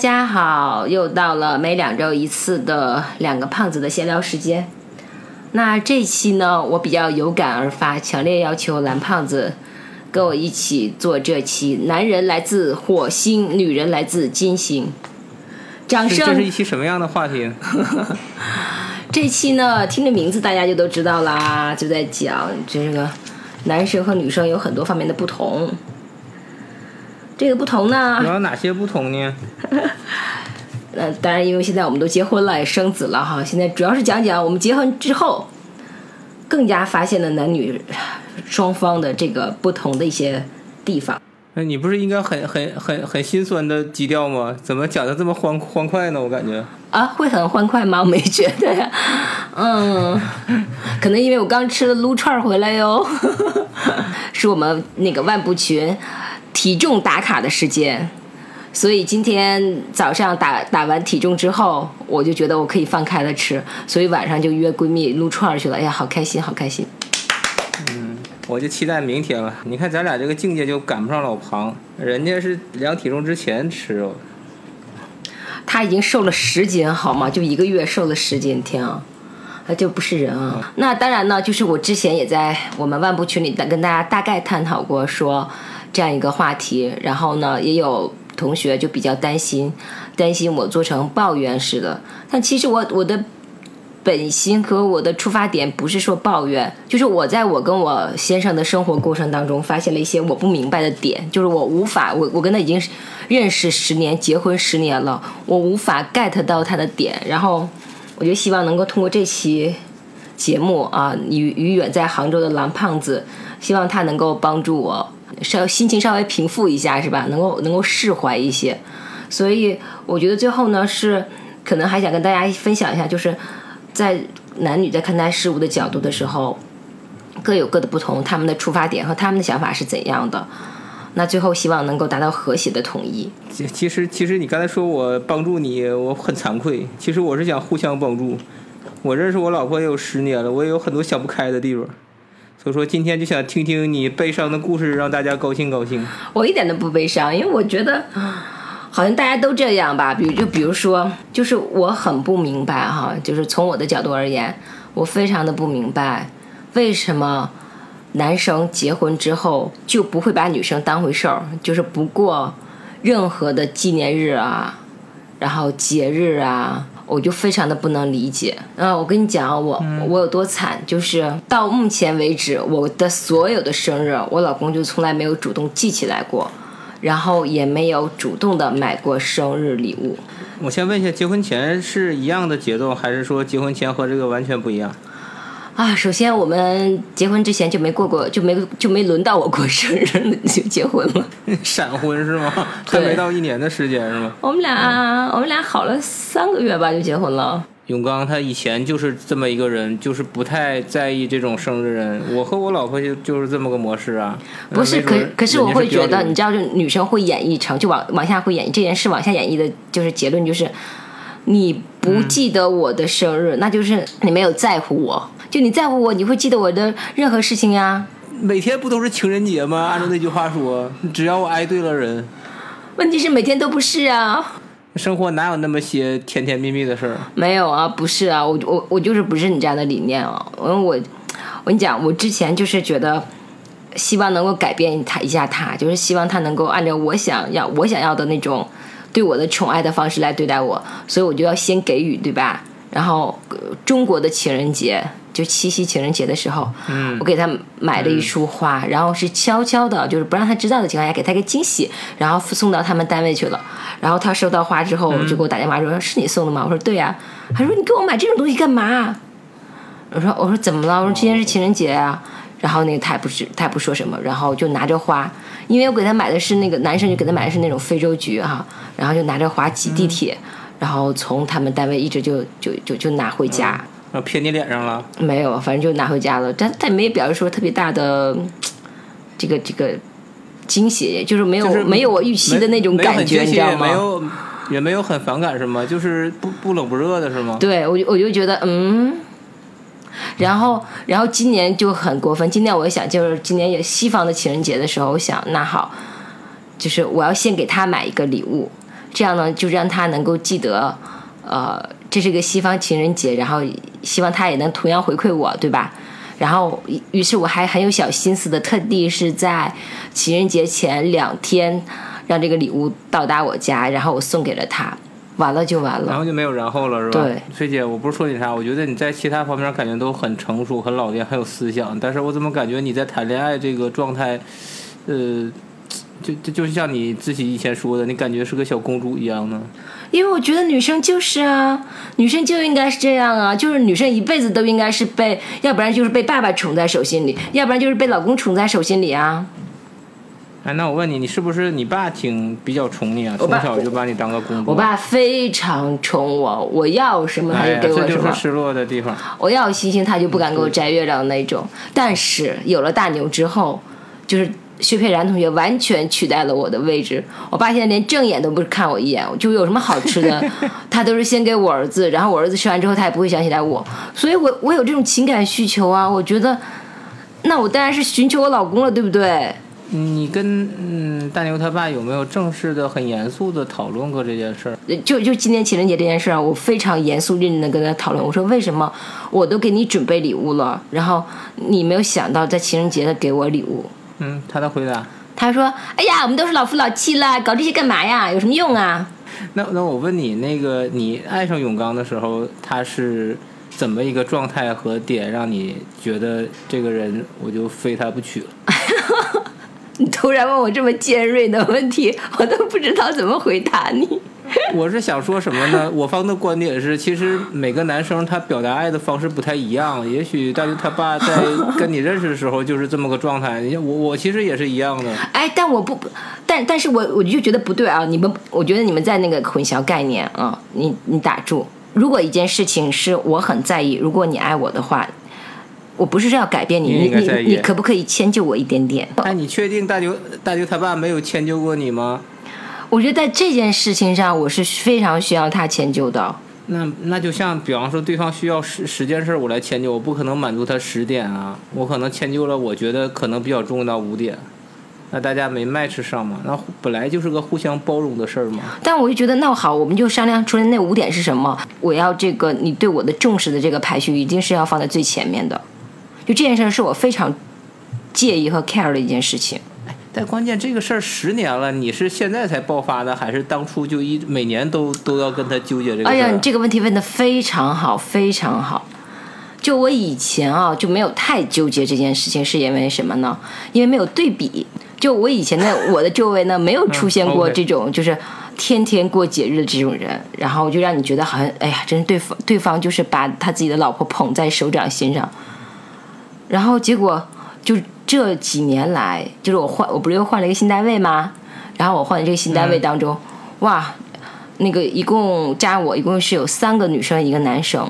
[0.00, 4.66] 大家好，又到了每两周一次的两个胖子的闲聊时间。
[5.52, 9.52] 那这期呢，我比较有感而发，强烈要求蓝胖子
[10.10, 11.80] 跟我一起做这期。
[11.84, 14.90] 男人来自火星，女人来自金星。
[15.86, 16.28] 掌声！
[16.28, 17.52] 这是一期什么样的话题？
[19.12, 23.06] 这期呢，听着名字大家就都知道啦，就在讲这个
[23.64, 25.70] 男生和女生有很多方面的不同。
[27.40, 28.20] 这个不同呢？
[28.22, 29.34] 有哪些不同呢？
[30.92, 33.42] 那，当然，因为现在我们都结婚了，也生子了哈。
[33.42, 35.48] 现在主要是讲讲我们结婚之后，
[36.46, 37.80] 更加发现了男女
[38.44, 40.44] 双方的这个不同的一些
[40.84, 41.18] 地方。
[41.54, 44.54] 那你不是应该很很很很心酸的基调吗？
[44.62, 46.20] 怎么讲的这么欢欢快呢？
[46.20, 48.00] 我感觉啊，会很欢快吗？
[48.00, 48.90] 我没觉得呀。
[49.56, 50.20] 嗯，
[51.00, 53.06] 可能因为我刚吃了撸串回来哟，
[54.34, 55.96] 是我们那个万步群。
[56.52, 58.10] 体重打卡的时间，
[58.72, 65.76] 所以今天早上打打完体重之后，我就觉得我可以放开了吃，所以晚上就约闺蜜撸串去了。
[65.76, 66.86] 哎呀，好开心，好开心。
[67.90, 69.54] 嗯，我就期待明天了。
[69.64, 74.14] 你看咱俩这个境界就赶不上老庞，人家是量体重之前吃肉。
[75.66, 77.30] 他已经瘦了十斤，好吗？
[77.30, 79.02] 就一个月瘦了十斤，天啊，
[79.66, 80.72] 他就不是人啊。
[80.76, 85.48] 那当然呢，就是我之前也在我们万步群里跟大家大概探讨过说。
[85.92, 89.72] 这样一个话题，然后呢，也有同学就比较担心，
[90.16, 92.00] 担心我做成抱怨式的。
[92.30, 93.24] 但其实我我的
[94.02, 102.80] 本心和我的出发点不是说抱怨，就是我在我跟我先生的生活过程当中，发现了一些我不明白的点，就是我无法，我我跟他已经
[103.28, 107.20] 认识十年，结婚十年了，我无法 get 到他的点。
[107.28, 107.68] 然后
[108.16, 109.74] 我就希望能够通过这期
[110.34, 113.26] 节目啊，与与远在杭州的蓝胖子，
[113.60, 115.12] 希望他能够帮助我。
[115.42, 117.26] 稍心情稍微平复一下是吧？
[117.30, 118.78] 能够能够释怀一些，
[119.28, 121.24] 所以我觉得最后呢是
[121.64, 123.34] 可能还想跟大家分享一下，就是
[123.92, 124.20] 在
[124.58, 126.58] 男女在看待事物的角度的时候，
[127.42, 130.46] 各有各的不同，他们的出发点和他们的想法是怎样的。
[131.14, 133.28] 那最后希望能够达到和谐的统一。
[133.50, 136.86] 其实其实你刚才说我帮助你，我很惭愧。
[136.98, 138.36] 其实我是想互相帮助。
[139.02, 141.84] 我认识我老婆也有十年了，我也有很多想不开的地方。
[142.62, 146.06] 所以说，今天就想听听你悲伤的故事，让大家高兴高兴。
[146.34, 148.04] 我一点都不悲伤，因为我觉得
[148.90, 150.12] 好像大家都这样吧。
[150.12, 154.54] 比如，就比如说，就是我很不明白哈，就是从我的角度而言，
[154.92, 156.28] 我非常的不明白，
[156.74, 157.50] 为什么
[158.12, 162.52] 男生结婚之后就不会把女生当回事儿，就是不过
[163.00, 164.78] 任何的纪念日啊，
[165.38, 166.86] 然后节日啊。
[167.10, 176.48] 我就非常的不能理解，嗯，我跟你讲，我我有多惨，就是到目前为止，我的所有的生日，我老公就从来没有主动记起来过，
[177.00, 180.16] 然后也没有主动的买过生日礼物。
[180.62, 184.94] 我先问一下，结婚前是一样的节奏，还是说结婚前和这个完全不一样？
[185.80, 190.04] 啊，首先我们结婚之前就没过过，就没就没轮到我过生日
[190.44, 191.26] 就结婚了，
[191.64, 192.52] 闪婚是吗？
[192.84, 194.30] 还没到一年的时间是吗？
[194.42, 197.64] 我们俩我们俩好了三个月吧就结婚了。
[197.86, 202.20] 永刚他以前就是这么一个人，就是不太在意这种生日人。
[202.36, 204.38] 我和我老婆就就是这么个模式啊。
[204.68, 210.70] 不是，可可是我会觉得，你知道，就女生会演绎成，就往往下会演绎这件事，往下演绎的就是结论就是，
[211.46, 215.29] 你不记得我的生日，那就是你没有在乎我。
[215.50, 218.06] 就你在乎我，你会记得我的任何事情呀。
[218.40, 219.88] 每天不都是情人节吗？
[219.88, 222.26] 按照那句话说，只要我爱对了人。
[222.96, 224.60] 问题是每天都不是啊。
[224.96, 227.16] 生活哪有那么些甜甜蜜蜜的事儿？
[227.34, 230.46] 没有啊，不是啊，我我我就是不是你这样的理念啊。
[230.58, 233.22] 因为我我跟你讲，我之前就是觉得
[233.96, 238.66] 希望能够改变他一下，他就是希望他能够按照我想要我想要的那种
[239.12, 242.62] 对我的宠爱的方式来对待我，所以我就要先给予，对吧？
[242.90, 243.38] 然后
[243.84, 245.04] 中国的情人节。
[245.32, 246.68] 就七夕情人节的时候，
[247.18, 247.48] 我给他
[247.78, 253.60] 买了一束花，然后是悄悄的，就是不让他知道的情况下给他个惊喜，然后送到他们单位去了。
[254.00, 257.14] 然后他收到花之后，就给我打电话说：“是你送的吗？”我说：“对呀。”
[257.54, 259.16] 他说：“你给我买这种东西干嘛？”
[260.12, 261.00] 我说：“我说怎么了？
[261.00, 262.22] 我说今天是情人节啊。”
[262.60, 265.30] 然后那个他也不是，他也不说什么，然后就拿着花，
[265.66, 268.62] 因为我给他买的是那个男生就给他买的是那种非洲菊哈，
[268.98, 270.36] 然后就拿着花挤地铁，
[270.78, 273.82] 然后从他们单位一直就就就就拿回家。
[274.12, 275.04] 啊，撇你脸上了？
[275.18, 276.52] 没有，反正就拿回家了。
[276.52, 278.36] 但他也没表示说特别大的
[279.38, 279.92] 这个这个
[280.66, 283.86] 惊喜，就是没有没有我预期的那种感觉，你知道吗？
[283.86, 284.22] 没有，
[284.70, 285.86] 也没有很反感是吗？
[285.86, 287.56] 就是不不冷不热的是吗？
[287.60, 289.18] 对，我我就觉得嗯，
[290.38, 292.50] 然后然后今年就很过分。
[292.50, 295.92] 今年我想就是今年有西方的情人节的时候，我想那好，
[296.76, 298.70] 就是我要先给他买一个礼物。
[299.12, 300.96] 这样呢就让他能够记得，
[301.44, 303.62] 呃，这是个西方情人节，然后
[304.02, 305.92] 希望他也能同样回馈我，对吧？
[306.38, 309.72] 然后于于是我还很有小心思的，特地是在
[310.12, 311.80] 情人节前两天
[312.26, 314.96] 让这个礼物到达我家，然后我送给了他，
[315.36, 316.06] 完了就完了。
[316.08, 317.22] 然后就没有然后了，是吧？
[317.22, 324.40] 对，崔姐，我不是说你啥，我觉得你在其他方面感觉都很成熟、很老练、很有思想，但是我怎么感觉你在谈恋爱这个状态，
[325.06, 325.52] 呃，
[326.22, 329.60] 就就就像你自己以前说的，你感觉是个小公主一样呢？
[330.10, 331.80] 因为我觉得女生就是啊，
[332.16, 339.46] 女生就应该是这样啊，就是女生一辈子都应该是被，要不然就是被爸爸宠在手心里，要不然就是被老公宠在手心里啊。
[340.62, 343.34] 哎，那我问你，你是不是你爸挺比较宠你啊？
[343.38, 344.70] 从小就把你当个公主？
[344.70, 349.16] 我爸非常宠我，我要什么他就给我什么，就是失落的地方。
[349.38, 351.66] 我要星星他就不敢给我摘月亮的那种。
[351.94, 353.80] 但是有了大牛之后，
[354.26, 357.22] 就是薛佩然同学完全取代了我的位置。
[357.50, 360.42] 我爸现在连正眼都不看我一眼，就有什么好吃的，
[360.90, 363.84] 他都是先给我儿子，然后我儿子吃完之后他也不会想起来我，
[364.14, 366.58] 所以我我有这种情感需求啊，我觉得，
[367.42, 369.54] 那我当然是寻求我老公了，对不对？
[369.92, 374.78] 你跟嗯大牛他爸有没有正式的、很严肃的讨论过这件事儿？
[375.04, 378.24] 就就今年情人节这件事儿啊，我非常严肃认真的跟他讨论。
[378.24, 378.92] 我说为什么
[379.32, 381.24] 我都给你准备礼物了，然后
[381.56, 383.84] 你没有想到在情人节的给我礼物？
[384.20, 385.04] 嗯，他的回答。
[385.34, 385.64] 他说
[385.96, 388.30] ：“哎呀，我们都是老夫老妻了，搞这些干嘛呀？
[388.30, 389.10] 有什么用啊
[389.54, 393.36] 那那我问你，那个你爱上永刚的时候，他是
[393.70, 398.46] 怎么一个状态和点，让你觉得这个人我就非他不娶了？？”
[399.96, 404.20] 你突然问我这么尖锐的问题，我都不知道怎么回答你。
[404.74, 405.90] 我是想说什么呢？
[405.92, 410.08] 我方的观点是，其实每个男生他表达爱的方式不太一样。
[410.08, 411.26] 也许大牛他爸在
[411.78, 415.10] 跟你认识的时候就是这么个状态，你我我其实也是一样的。
[415.32, 415.98] 哎，但我不，
[416.46, 418.04] 但但是我我就觉得不对啊！
[418.04, 420.58] 你们，我觉得你们在那个混淆概念啊！
[420.72, 421.66] 你你打住。
[421.92, 425.08] 如果一件事情是我很在意，如果你爱我的话，
[425.96, 429.08] 我不是要改变你，你你可不可以迁就我一点点？
[429.16, 432.20] 哎，你确定大舅大舅他爸没有迁就过你吗？
[432.90, 436.34] 我觉得在这件事情上，我是非常需要他迁就的。
[436.66, 444.36] 那那就像，比方说，对方需要十十件事，我来迁就，我不可能满足他十点啊，我可能迁就了，我觉得可能比较重要的五点，
[445.12, 446.40] 那大家没 match 上嘛？
[446.44, 448.60] 那本来就是个互相包容的事儿嘛。
[448.82, 451.56] 但我就觉得，那好，我们就商量出来那五点是什么。
[451.80, 455.60] 我要这个你对我的重视的这个排序，一定是要放在最前面的。
[456.26, 457.32] 就这件事儿是我非常
[458.12, 459.60] 介意和 care 的一件事情。
[460.12, 466.08] 但关键这个事儿十年了，你是现在才爆发呢，还是当初就一每年都都要跟他纠结这个？
[466.08, 468.84] 哎呀，你这个问题问的非常好，非常好。
[469.60, 473.38] 就我以前啊，就没有太纠结这件事情，是因为什么呢？
[473.72, 474.66] 因为没有对比。
[474.98, 478.16] 就我以前的我的周围呢，没有出现过这种就是
[478.58, 485.30] 天天过节日的这种人，然后就让你觉得好像，哎呀，真是对方对方就是把他自己的老婆捧在手掌心上，
[486.48, 487.26] 然后结果
[487.62, 487.76] 就
[488.10, 491.32] 这几年来，就是我换，我不是又换了一个新单位吗？
[491.76, 493.16] 然后我换的这个新单位当中，
[493.60, 493.94] 哇，
[494.56, 497.88] 那个一共加我一共是有三个女生，一个男生。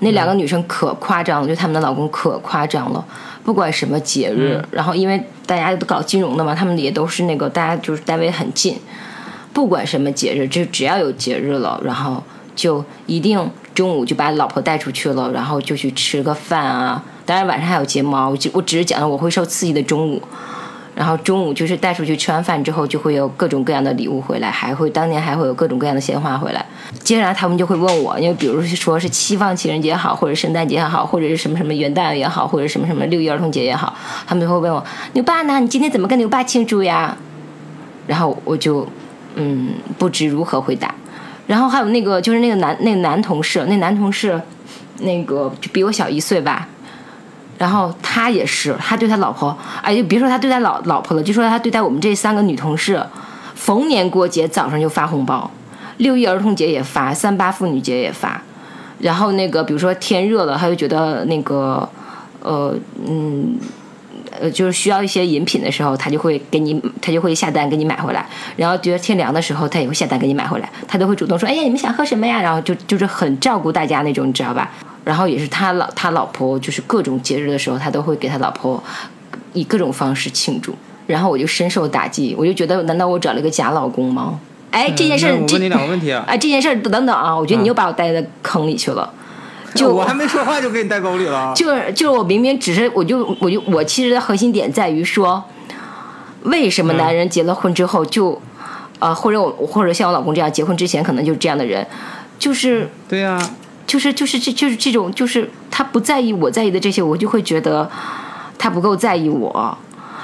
[0.00, 3.02] 那两个女生可夸张了，就他们的老公可夸张了，
[3.42, 8.78] 不管什么节日，嗯然后因为大家都搞金融的嘛，他们也都是那个大家就是单位很近，
[9.54, 12.22] 不管什么节日，就只要有节日了，然后
[12.54, 17.02] 就一定中午就把老婆带出去了，然后就去吃个饭啊。
[17.26, 20.22] 当然晚上还有睫毛，我就我只是讲了我会受刺激的中午，
[20.94, 26.64] 然后中午就是带出去吃完饭之后，就会有各种各样的礼物回来，还会当年还会有各种各样的鲜花回来。
[27.00, 33.94] 接下来他们就会问我，因为比如说是西方情人节好，或者圣诞节也好，或者是什么什么元旦也好，或者什么什么六一儿童节也好，
[34.26, 35.58] 他们就会问我牛爸呢？
[35.60, 37.16] 你今天怎么跟牛爸庆祝呀？
[38.06, 38.86] 然后我就
[39.34, 40.94] 嗯不知如何回答。
[41.46, 44.40] 然后还有那个就是那个男那个男同事，那男同事
[45.00, 46.68] 那个就比我小一岁吧。
[47.58, 53.00] 然后他也是，他对他老婆，哎，就别说他对待老老婆了，就说他对待我们这三个女同事，
[53.54, 55.50] 逢年过节早上就发红包，
[55.98, 58.42] 六一儿童节也发，三八妇女节也发。
[59.00, 61.88] 然后那个比如说天热了，他就觉得那个
[62.40, 62.74] 呃
[63.06, 63.58] 嗯
[64.40, 68.26] 呃就是需要一些饮品的时候，他就会给你，他就会下单给你买回来。
[68.56, 72.40] 然后觉得天凉的时候，他也会下单给你买回来，他都会主动说，哎呀你们想喝什么呀？
[72.40, 74.70] 然后就就是很照顾大家那种，你知道吧？
[75.04, 78.82] 然后也是他老他老婆就是各种节日的时候，他都会给他老婆
[79.52, 80.74] 以各种方式庆祝。
[81.06, 84.40] 然后我就深受打击，我就觉得难道我找了个假老公吗？
[84.70, 86.24] 哎，这件事儿这嗯我问你两个问题啊。
[86.28, 89.12] 哎，这件事儿等等啊，我觉得你又把我带到坑里去了。
[89.78, 91.52] 就我还没说话就给你带沟里了。
[91.56, 95.42] 就是就是我明明只是我就我就我其实的核心点在于说，
[96.42, 98.40] 为什么男人结了婚之后就
[99.00, 101.86] 呃，或者我或者像我老公这样，结婚之前可能就是这样的人，
[102.38, 103.38] 就是对呀、
[103.86, 107.90] 就是就是这就是这种就是他不在意我在意的这些，我就会觉得
[108.56, 109.76] 他不够在意我。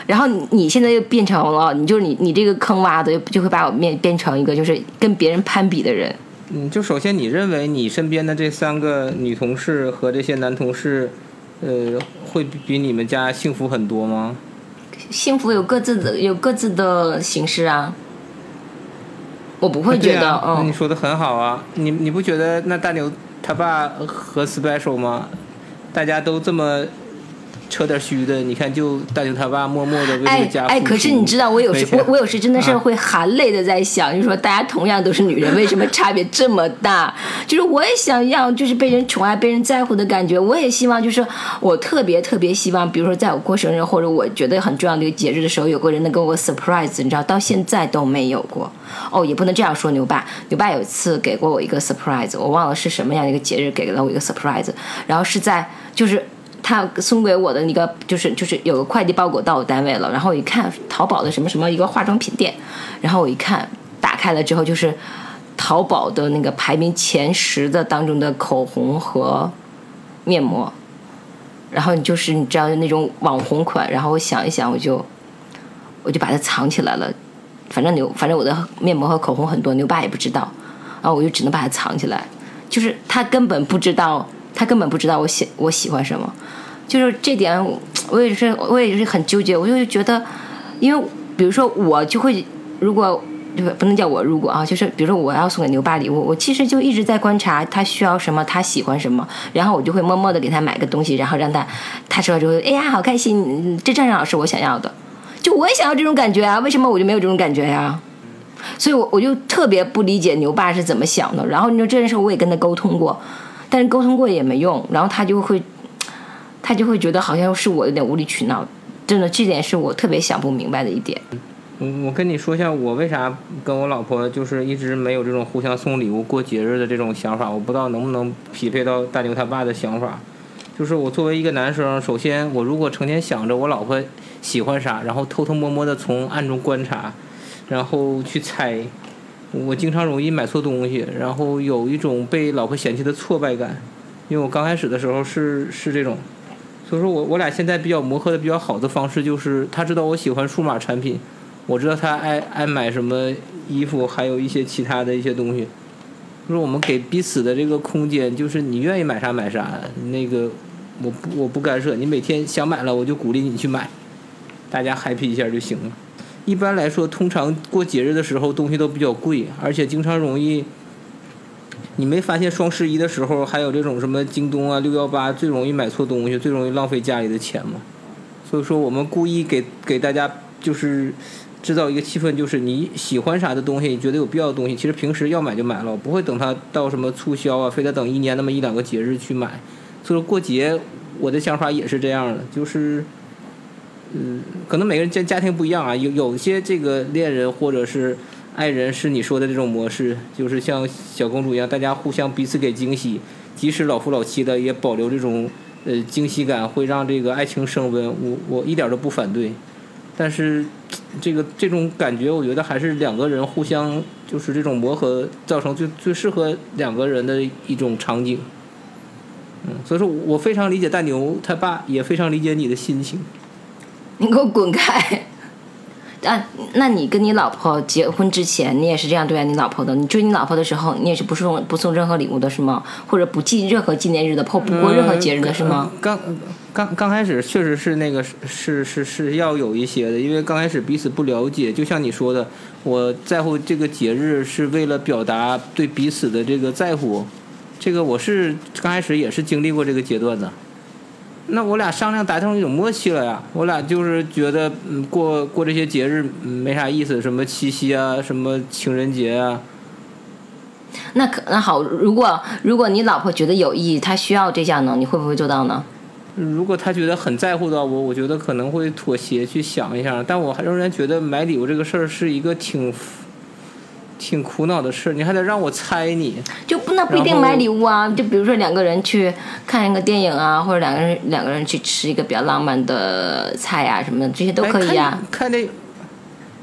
[0.06, 6.14] 然后你你现在又变成了，你就是你你这个坑挖的，就会把我变变成一个就是跟别人攀比的人。
[6.52, 11.10] 嗯，就首先你认为你身边的这三个女同事和这些男同事，
[11.60, 14.36] 呃，会比比你们家幸福很多吗？
[15.10, 17.94] 幸福有各自的有各自的形式啊，
[19.60, 23.10] 我不会觉得，对啊那你嗯，说的很好啊，你你不觉得那大牛
[23.42, 25.28] 他爸和 special 吗？
[25.92, 26.84] 大家都这么
[27.70, 37.14] 扯点虚的，你看就大牛他爸默默的为这家哎，哎可是你知道，我有时我我有时真的是啊会含泪的在想，就是说大家同样都是女人，为什么差别这么大？
[37.46, 41.24] 就是我也想要就是被人宠爱、被人在乎的感觉，我也希望就是
[41.60, 48.70] 我特别特别希望，比如说在我过生日或者我觉得很重要的一个节日的时候，有个人能给我 surprise，你知道，到现在都没有过。
[49.10, 54.68] 哦，也不能这样说牛爸，牛爸有一次给过我一个 surprise，我忘了是什么样的一个节日给了我一个 surprise，
[55.06, 56.24] 然后是在就是。
[56.62, 62.54] 他送给我的那个就是就是有个快递包裹到我单位了，然后我一看淘宝的什么什么一个化妆品店，
[63.00, 63.68] 然后我一看
[64.00, 64.96] 打开了之后就是
[65.56, 69.50] 淘宝的那个排名前十的当中的口红和
[70.24, 70.72] 面膜，
[71.70, 75.04] 然后你就是你知道那种网红款，然后我想一想我就
[76.02, 77.12] 我就把它藏起来了，
[77.68, 80.50] 反正牛反正我的面膜和口红很多，牛爸也不知道，
[81.02, 82.24] 然后我就只能把它藏起来，
[82.68, 86.32] 就是他根本不知道，他根本不知道我喜我喜欢什么，
[86.86, 87.64] 就是这点
[88.10, 90.22] 我也是我也是很纠结，我就觉得，
[90.78, 92.44] 因为比如说我就会
[92.80, 93.22] 如果。
[93.56, 101.66] 对不能叫我如果啊，就是比如说我要送给牛爸礼物，我其实就一直在观察他需要什么，他喜欢什么，然后我就会默默的给他买个东西，然后让他
[102.08, 104.94] 他收到之后，哎呀好开心，这正好是我想要的，
[105.42, 107.98] 就我也想要这种感觉啊，为什么我就没有这种感觉呀、
[108.78, 111.44] 所以我我就特别不理解牛爸是怎么想的。
[111.46, 113.20] 然后你说这件事我也跟他沟通过，
[113.70, 115.62] 但是沟通过也没用，然后他就会
[116.60, 118.66] 他就会觉得好像是我有点无理取闹。
[119.06, 121.20] 真的，这点是我特别想不明白的一点。
[121.78, 130.20] 我我跟你说一下，我为啥跟我老婆就是一直没有这种互相送礼物、过节日的这种想法，我不知道能不能匹配到大牛他爸的想法。
[130.78, 134.02] 就是我作为一个男生，首先我如果成天想着我老婆
[134.40, 137.12] 喜欢啥，然后偷偷摸摸的从暗中观察，
[137.68, 138.80] 然后去猜，
[139.52, 143.80] 我经常容易买错东西，然后有一种被老婆嫌弃的挫败感。
[144.28, 146.16] 因为我刚开始的时候是是这种，
[146.88, 151.18] 所以说我我俩现在比较磨合的比较好的方式就是，他知道我喜欢数码产品，
[151.66, 153.32] 我知道他爱爱买什么
[153.68, 155.66] 衣服，还有一些其他的一些东西。
[156.48, 159.80] 就是我们给彼此的这个空间，就是你愿意买啥买啥，
[160.12, 160.48] 那个
[161.02, 163.90] 我我不干涉，你每天想买了我就鼓励你去买，
[164.70, 165.92] 大家 happy 一下就行了。
[166.50, 170.64] 一般来说，通常过节日的时候东西都比较贵，而且经常容易。
[171.94, 177.74] 你没发现双十一的时候还有这种什么京东啊、六幺八最容易买错东西，最容易浪费家里的钱吗？
[178.50, 180.28] 所以说我们故意给给大家
[180.60, 181.14] 就是
[181.62, 189.60] 制造一个气氛，就是你喜欢啥的东西，觉得有必要的东西，其实平时要买就买了，不会等它到什么促销啊，非得等一年那么一两个节日去买。
[190.02, 190.80] 所以说过节，
[191.20, 193.04] 我的想法也是这样的，就是，
[194.12, 198.18] 嗯，可能每个人家家庭不一样啊，有有些这个恋人或者是
[198.56, 203.20] 爱人是你说的这种模式，就是像小公主一样，大家互相彼此给惊喜，
[203.54, 205.48] 即使老夫老妻的也保留这种
[205.84, 208.08] 呃惊喜感，会让这个爱情升温。
[208.08, 209.52] 我我一点都不反对，
[210.16, 210.64] 但是
[211.20, 218.40] 这个这种感觉，我觉得还是两个人互相就是这种磨合，造成最最适合两个人的一种场景。
[219.68, 223.20] 嗯，所以说我非常理解大牛他爸，也非常理解你的心情。
[224.20, 225.22] 你给我滚开！
[226.26, 229.94] 啊，那你跟你老婆结婚之前，你也是这样对待你老婆的？
[229.94, 232.82] 你追你老婆的时候，你也是不送不送任何礼物的是吗？
[233.06, 235.90] 或者不记任何纪念日的，或不过任何节日的是吗？
[235.98, 236.18] 刚
[236.74, 242.46] 刚刚开始确实是那个是是是要有一些的，因为刚开始彼此不了解，就像你说的，
[242.82, 247.24] 我在乎这个节日是为了表达对彼此的这个在乎，
[247.78, 250.52] 这个我是刚开始也是经历过这个阶段的。
[251.50, 259.60] 那我俩商量达成一种默契了呀，我俩就是觉得嗯过过这些节日嗯没啥意思，什么七夕啊，什么情人节啊，
[261.14, 265.82] 那可那好，如果如果你老婆觉得有意义，她需要这项呢，你会不会做到呢？
[266.36, 272.92] 如果她觉得很在乎到我，我觉得可能会妥协去想一下，但我还仍然觉得买礼物这个事儿是一个挺
[274.20, 276.42] 挺苦恼的事，你还得让我猜你。
[276.66, 279.32] 就不那不一定买礼物啊，就比如说两个人去
[279.66, 285.18] 看一个电影啊，或者两个人两个人去吃一个比较浪漫的菜啊什么的，这些都可以啊。
[285.18, 285.70] 哎看电影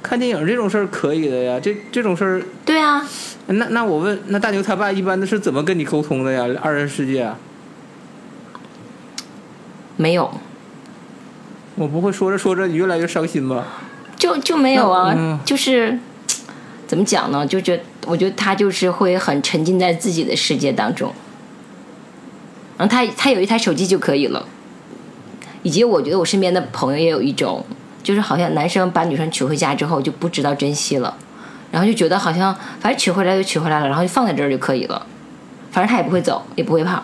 [0.04, 3.04] 看电影这种事儿可以的呀，这这种事儿，对啊，
[3.48, 6.46] 那那我问，那大牛他爸一般的是怎么跟你沟通的呀？
[6.62, 7.38] 二人世界啊，
[9.98, 10.32] 没有，
[11.76, 13.66] 我不会说着说着你越来越伤心吧？
[14.16, 16.00] 就就没有啊，嗯就是
[16.88, 17.46] 怎么讲呢？
[17.46, 21.13] 就觉我觉得他就是会很沉浸在自己的世界当中，
[22.77, 24.48] 然后他他有一台手机就可以了，
[25.63, 27.65] 以及我觉得我身边的朋友也有一种，
[28.01, 31.17] 就是好像男生把女生娶回家之后就不知道珍惜了，
[31.72, 35.06] 然后就觉得好像反正娶回来就娶回来了，然后就放在这儿就可以了，
[35.72, 37.03] 反正他也不会走，也不会跑。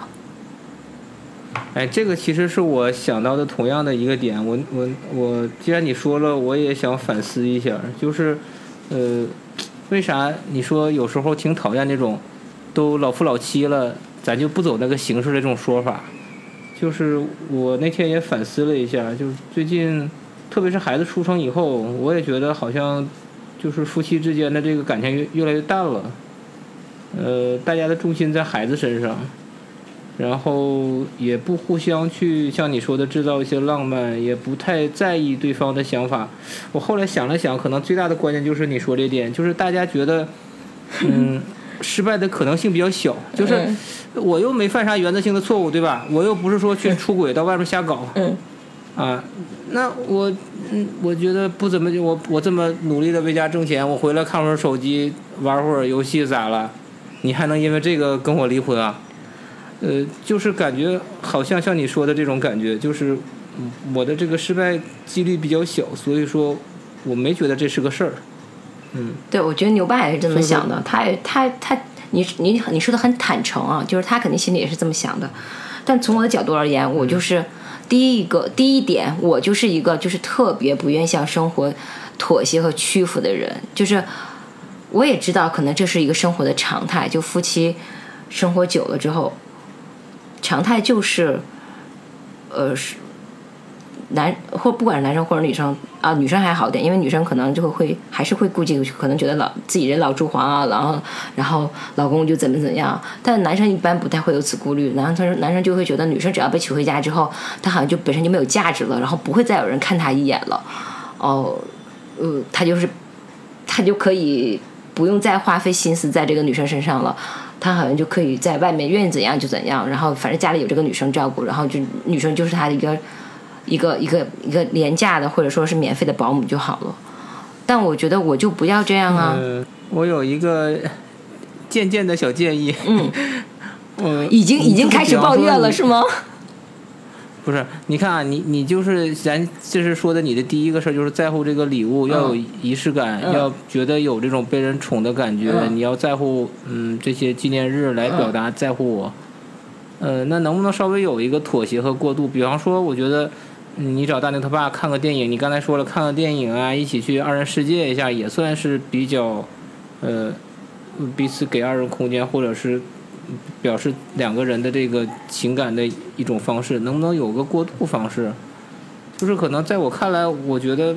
[1.73, 4.43] 哎，这个其实是我想到的同样的一个点。
[4.45, 8.37] 我我我，既然你说了，我也想反思一下，就是，
[8.89, 9.25] 呃，
[9.93, 12.17] 为啥你说有时候挺讨厌那种
[12.73, 16.01] 都老夫老妻了，咱就不走那个形式的这种说法？
[16.81, 17.21] 就是
[17.51, 20.09] 我那天也反思了一下，就是最近，
[20.49, 23.07] 特别是孩子出生以后，我也觉得好像
[23.61, 26.01] 就是夫妻之间的这个感情越越来越淡了。
[27.15, 29.15] 呃，大家的重心在孩子身上。
[30.17, 36.29] 然后也不互相去像你说的制造一些浪漫，也不太在意对方的想法。
[36.71, 40.27] 我后来想了想，可能最大的关键就是你说这点，就是大家觉得，
[41.01, 41.41] 嗯，
[41.81, 43.15] 失败的可能性比较小。
[43.35, 43.77] 就是嗯
[44.15, 46.05] 我又没犯啥原则性的错误，对吧？
[46.11, 48.37] 我又不是说去出轨到外面瞎搞，嗯
[48.95, 49.23] 啊，
[49.71, 50.31] 那我
[50.71, 56.69] 嗯，我觉得不怎么我我这么努力的为家挣钱，我回来看会儿手机，玩会儿游戏咋了？
[57.23, 58.99] 你还能因为这个跟我离婚啊？
[59.83, 63.17] 呃，就是感觉好像像你说的这种感觉，就是
[63.57, 66.55] 嗯我的这个失败几率比较小，所以说
[67.03, 68.13] 我没觉得这是个事儿。
[68.93, 71.77] 嗯，对，我觉得牛爸也是这么想的，他也他他，
[72.11, 75.29] 你你你说的很坦诚啊，就是他肯定心里也是这么想的。
[75.83, 77.43] 但从我的角度而言，我就是
[77.89, 81.73] 第一个第一点，我就是一个就是特别不愿向生活
[82.17, 84.01] 妥协和屈服的人，就是
[84.91, 87.75] 我也知道可能这是一个生活的常态，就夫妻
[88.29, 89.33] 生活久了之后，
[90.43, 91.39] 常态就是，
[92.51, 92.97] 呃是。
[94.09, 101.01] 男或不管是男生或者女生啊，女生还好点，因为女生可能就会会还是会顾忌，可能觉得老自己人老珠黄啊，然后
[101.35, 103.01] 然后老公就怎么怎么样。
[103.23, 107.31] 但男生一般不太会有此顾虑，男生男生就会觉得女生只要被娶回家之后，
[107.63, 110.61] 她好像就本身就没有价值了，然后不会再有人看她一眼了。
[111.17, 111.57] 哦，
[112.19, 112.87] 呃，他就是
[113.65, 114.59] 他就可以
[114.93, 117.15] 不用再花费心思在这个女生身上了。
[117.63, 122.97] 他好像就可以在外面愿意怎样就怎样，然后反正家里有这个女生照顾，然后就女生就是他的一个
[123.65, 126.93] 一个一个一个廉价的或者说是免费的保姆就好了。
[127.65, 130.77] 但我觉得我就不要这样啊，呃，我有一个
[131.69, 132.75] 渐渐的小建议。
[132.85, 133.09] 嗯，
[134.03, 136.03] 嗯，已经已经开始抱怨了是吗？
[137.43, 149.13] 不是，你看啊，你你就是咱就是说的你的第一个事儿，就是在乎这个礼物，要有仪式感，嗯要觉得有这种被人宠的感觉，嗯你要在乎嗯这些纪念日来表达在乎我。
[149.99, 152.27] 呃，那能不能稍微有一个妥协和过渡？
[152.27, 153.29] 比方说，我觉得。
[153.75, 159.43] 嗯你找大牛他爸看个电影，你刚才说了看个电影啊，一起去二人世界一下，也算是比较，
[159.99, 160.31] 呃，
[161.15, 162.79] 彼此给二人空间，或者是
[163.61, 168.31] 表示两个人的这个情感的一种方式，能不能有个过渡方式？
[169.17, 170.95] 就是可能在我看来，我觉得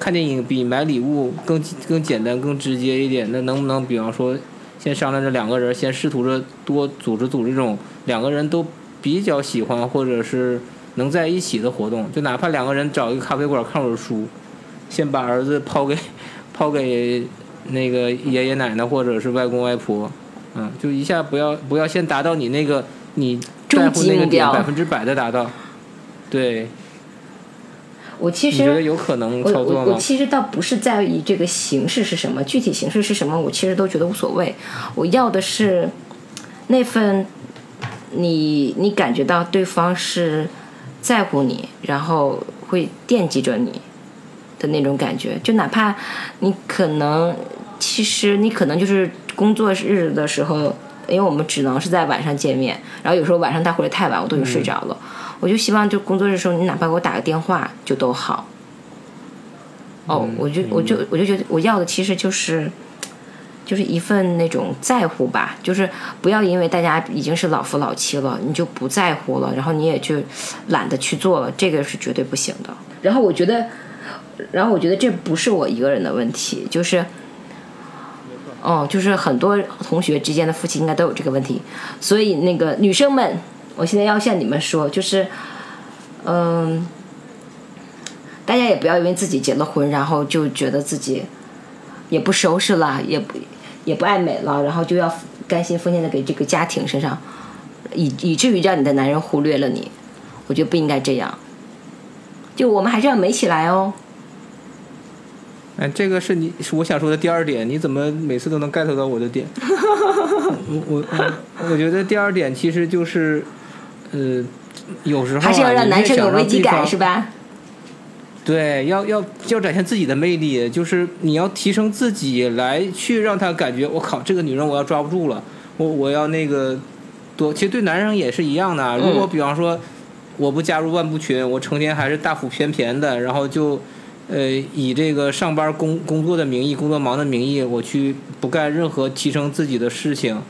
[0.00, 3.30] 看电影比买礼物更更简单、更直接一点。
[3.30, 4.36] 那能不能比方说，
[4.78, 8.66] 先商量着两个人，先试图着多组织组织这种两个人都
[9.00, 10.60] 比较喜欢或者是
[10.96, 14.26] 能在一起的活动，就哪怕两个人找一个咖啡馆看会儿书，
[14.88, 15.96] 先把儿子抛给
[16.52, 17.26] 抛给
[17.70, 20.10] 那个爷爷奶奶或者是外公外婆。
[20.54, 22.84] 嗯，就一下不要不要先达到你那个
[23.14, 25.50] 你在乎那个点百分之百的达到，
[26.28, 26.68] 对，
[28.18, 29.84] 我其实觉得有可能我操作吗？
[29.86, 34.54] 我我其实倒不是在意这个形式是什么，具体形式是什么，我其实都觉得无所谓。
[34.94, 35.88] 我要的是
[36.68, 37.26] 那份
[38.12, 40.46] 你你感觉到对方是
[41.00, 42.38] 在乎你，然后
[42.68, 43.80] 会惦记着你
[44.58, 45.40] 的那种感觉。
[45.42, 45.94] 就哪怕
[46.40, 47.34] 你可能，
[47.78, 50.76] 其实你可能就是工作日的时候，
[51.08, 54.96] 因为我们只能是在晚上见面，然后有时候晚上他回来太晚，我都已经睡着了。
[55.40, 58.46] 我就希望就工作日的时候，你哪怕给我打个电话就都好。
[60.06, 62.70] 哦，嗯我就我就我就觉得我要的其实就是，
[63.64, 65.88] 就是一份那种在乎吧，就是
[66.20, 70.16] 不要因为大家已经是老夫老妻了，你就不在乎了，然后你也就
[70.68, 72.70] 懒得去做了，这个是绝对不行的。
[73.00, 73.66] 然后我觉得，
[74.50, 77.04] 然后我觉得这不是我一个人的问题，就是，
[78.62, 81.60] 哦，就是很多同学之间的夫妻应该都有这个问题，
[82.00, 83.38] 所以那个女生们，
[83.76, 85.26] 我现在要向你们说，就是，
[86.24, 86.86] 嗯。
[88.44, 91.22] 大家也不要因为自己结了婚，然后就觉得自己
[92.10, 93.38] 也不收拾了，也不
[93.84, 95.10] 也不爱美了，然后就要
[95.46, 97.16] 甘心奉献的给这个家庭身上，
[97.94, 99.92] 以以至于让你的男人忽略了你。
[100.48, 101.32] 我觉得不应该这样。
[102.56, 103.92] 就我们还是要美起来哦。
[105.82, 109.44] 哎，这个是你是我想说的第二点，你怎么每次都能 get 到我的点？
[109.58, 113.44] 我我我我觉得第二点其实就是，
[114.12, 114.44] 呃，
[115.02, 117.16] 有时候、啊、还是要让男生有危机感是吧？
[117.16, 117.26] 吧？
[118.44, 125.42] 对，要要要展现自己的魅力，就是你要提升自己来去让他感觉，我靠，这个女人我要抓不住了，
[125.78, 126.78] 我我要那个
[127.36, 127.52] 多。
[127.52, 129.80] 其实对男生也是一样的，如果比方说
[130.36, 133.80] 我不加入万步群，我成天还是大腹便便的，然后就
[134.28, 140.40] 呃以这个上班工工作的名义、工作忙的名义，我去不干任何提升自己的事情，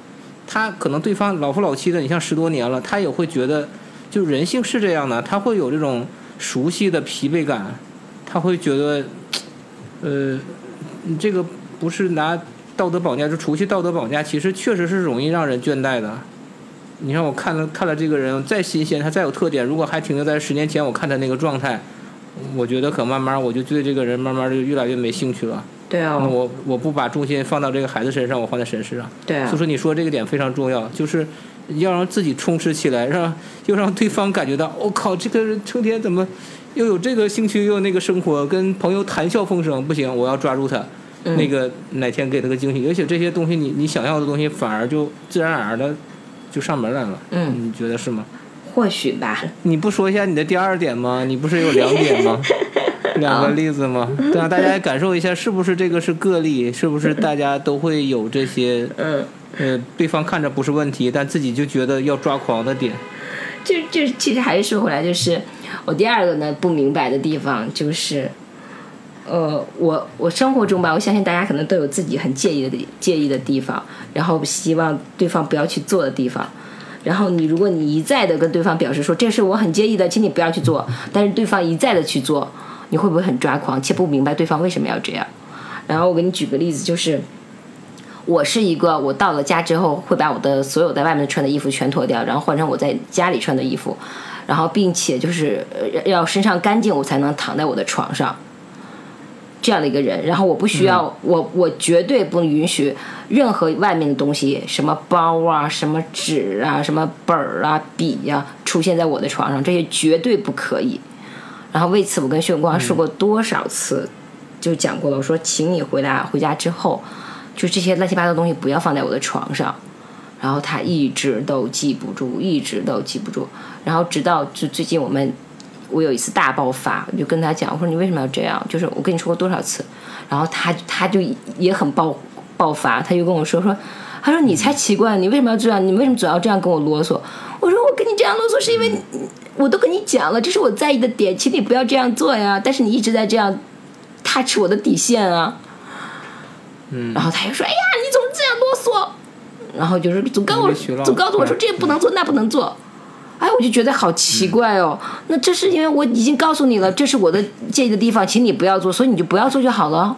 [0.46, 3.68] 他可能对方老夫老妻的，你像十多年了，他也会觉得，
[4.10, 6.06] 就人性是这样的，他会有这种。
[6.38, 7.72] 熟悉的疲惫感，
[8.26, 9.04] 他会觉得，
[10.00, 10.36] 呃，
[11.16, 11.44] 这个
[11.78, 12.36] 不是拿
[12.76, 16.18] 道德绑架，就除去道德绑架，其实确实是容易让人倦怠的。
[16.98, 21.80] 你看，我看了看了这个人再新鲜，他再有特点，如果还停留在十年前我看他那个状态，
[22.56, 25.62] 我觉得可慢慢我就对这个人慢慢就越来越没兴趣了。
[25.88, 29.06] 对啊、那我我不把重心放到这个孩子身上，我放在神身上。
[29.26, 31.26] 对啊所以说你说这个点非常重要，就是
[31.76, 33.30] 要让自己充实起来，让
[33.66, 36.26] 又让对方感觉到，我、靠，这个人成天怎么
[36.72, 40.82] 又有这个兴趣，又有那个生活，跟朋友谈笑风生，不行，我要抓住他，
[41.24, 45.94] 嗯那个哪天给他个惊喜，而且这些东西你你想要的东西，反而就自然而然的
[46.50, 47.18] 就上门来了。
[47.32, 48.24] 嗯，你觉得是吗？
[48.74, 49.44] 或许吧。
[49.62, 51.24] 你不说一下你的第二点吗？
[51.26, 52.40] 你不是有两点吗？
[53.16, 54.08] 两个例子吗？
[54.32, 56.72] 对啊大家感受一下，是不是这个是个例？
[56.72, 58.88] 是不是大家都会有这些？
[58.96, 59.24] 嗯，
[59.58, 62.92] 呃，对方看着不是问题，但自己就觉得要抓狂的点。
[63.62, 65.40] 就就其实还是说回来，就是
[65.84, 68.30] 我第二个呢不明白的地方就是，
[69.28, 73.80] 呃，我我生活中吧，我相信大家可能都有自己很介意的介意的地方，
[74.14, 76.48] 然后希望对方不要去做的地方。
[77.04, 82.50] 然后你如果你一再的跟对方表示说这是我很介意的，请你不要去做，但是对方一再的去做，
[82.90, 85.26] 你会不会很抓狂，且不明白对方为什么要这样？
[85.86, 87.20] 然后我给你举个例子，就是
[88.24, 93.96] 我是一个，我到了家之后会把我的所有在外面穿的衣服全脱掉，然后换成我在家里穿的衣服，
[94.46, 95.66] 然后并且就是
[96.04, 98.36] 要身上干净，我才能躺在我的床上。
[99.62, 102.94] 这样的一个人，然后我不需要，我我绝对不允许
[103.28, 111.00] 任何外面的东西，什么包啊、什么纸啊、什么本儿啊、笔呀、出现在我的床上，这些绝对不可以。
[111.72, 114.08] 然后为此，我跟薛永光说过多少次，
[114.60, 115.16] 就讲过了。
[115.16, 117.02] 我说，请你回来回家之后，
[117.56, 119.74] 就这些乱七八糟的东西不要放在我的床上。
[120.40, 123.46] 然后他一直都记不住，一直都记不住。
[123.84, 125.32] 然后直到就最近我们，
[125.92, 128.60] 我有一次大爆发，我就跟他讲，我说你为什么要这样？
[128.68, 129.84] 就是我跟你说过多少次。
[130.28, 131.20] 然后他他就
[131.58, 132.16] 也很爆
[132.56, 133.76] 爆发，他就跟我说说，
[134.22, 135.86] 他说你才奇怪，你为什么要这样？
[135.86, 137.20] 你为什么总要这样跟我啰嗦？
[137.60, 138.92] 我说我跟你这样啰嗦是因为
[139.56, 142.60] 我都跟你讲了，这是我在意的点，请你不要这样做呀。
[142.62, 143.58] 但是你一直在这样
[144.24, 145.58] touch 我的底线啊。
[146.90, 149.08] 嗯，然后他又说：“哎呀，你总是这样啰嗦。”
[149.78, 150.72] 然后就是总跟我
[151.04, 152.76] 总告诉我说这不能做那不能做。
[153.38, 154.98] 哎，我就觉得好奇怪哦。
[155.28, 160.16] 那这是因为我已经告诉你了，这是我的介意的地方，请你不要做，所以你就不要做就好了。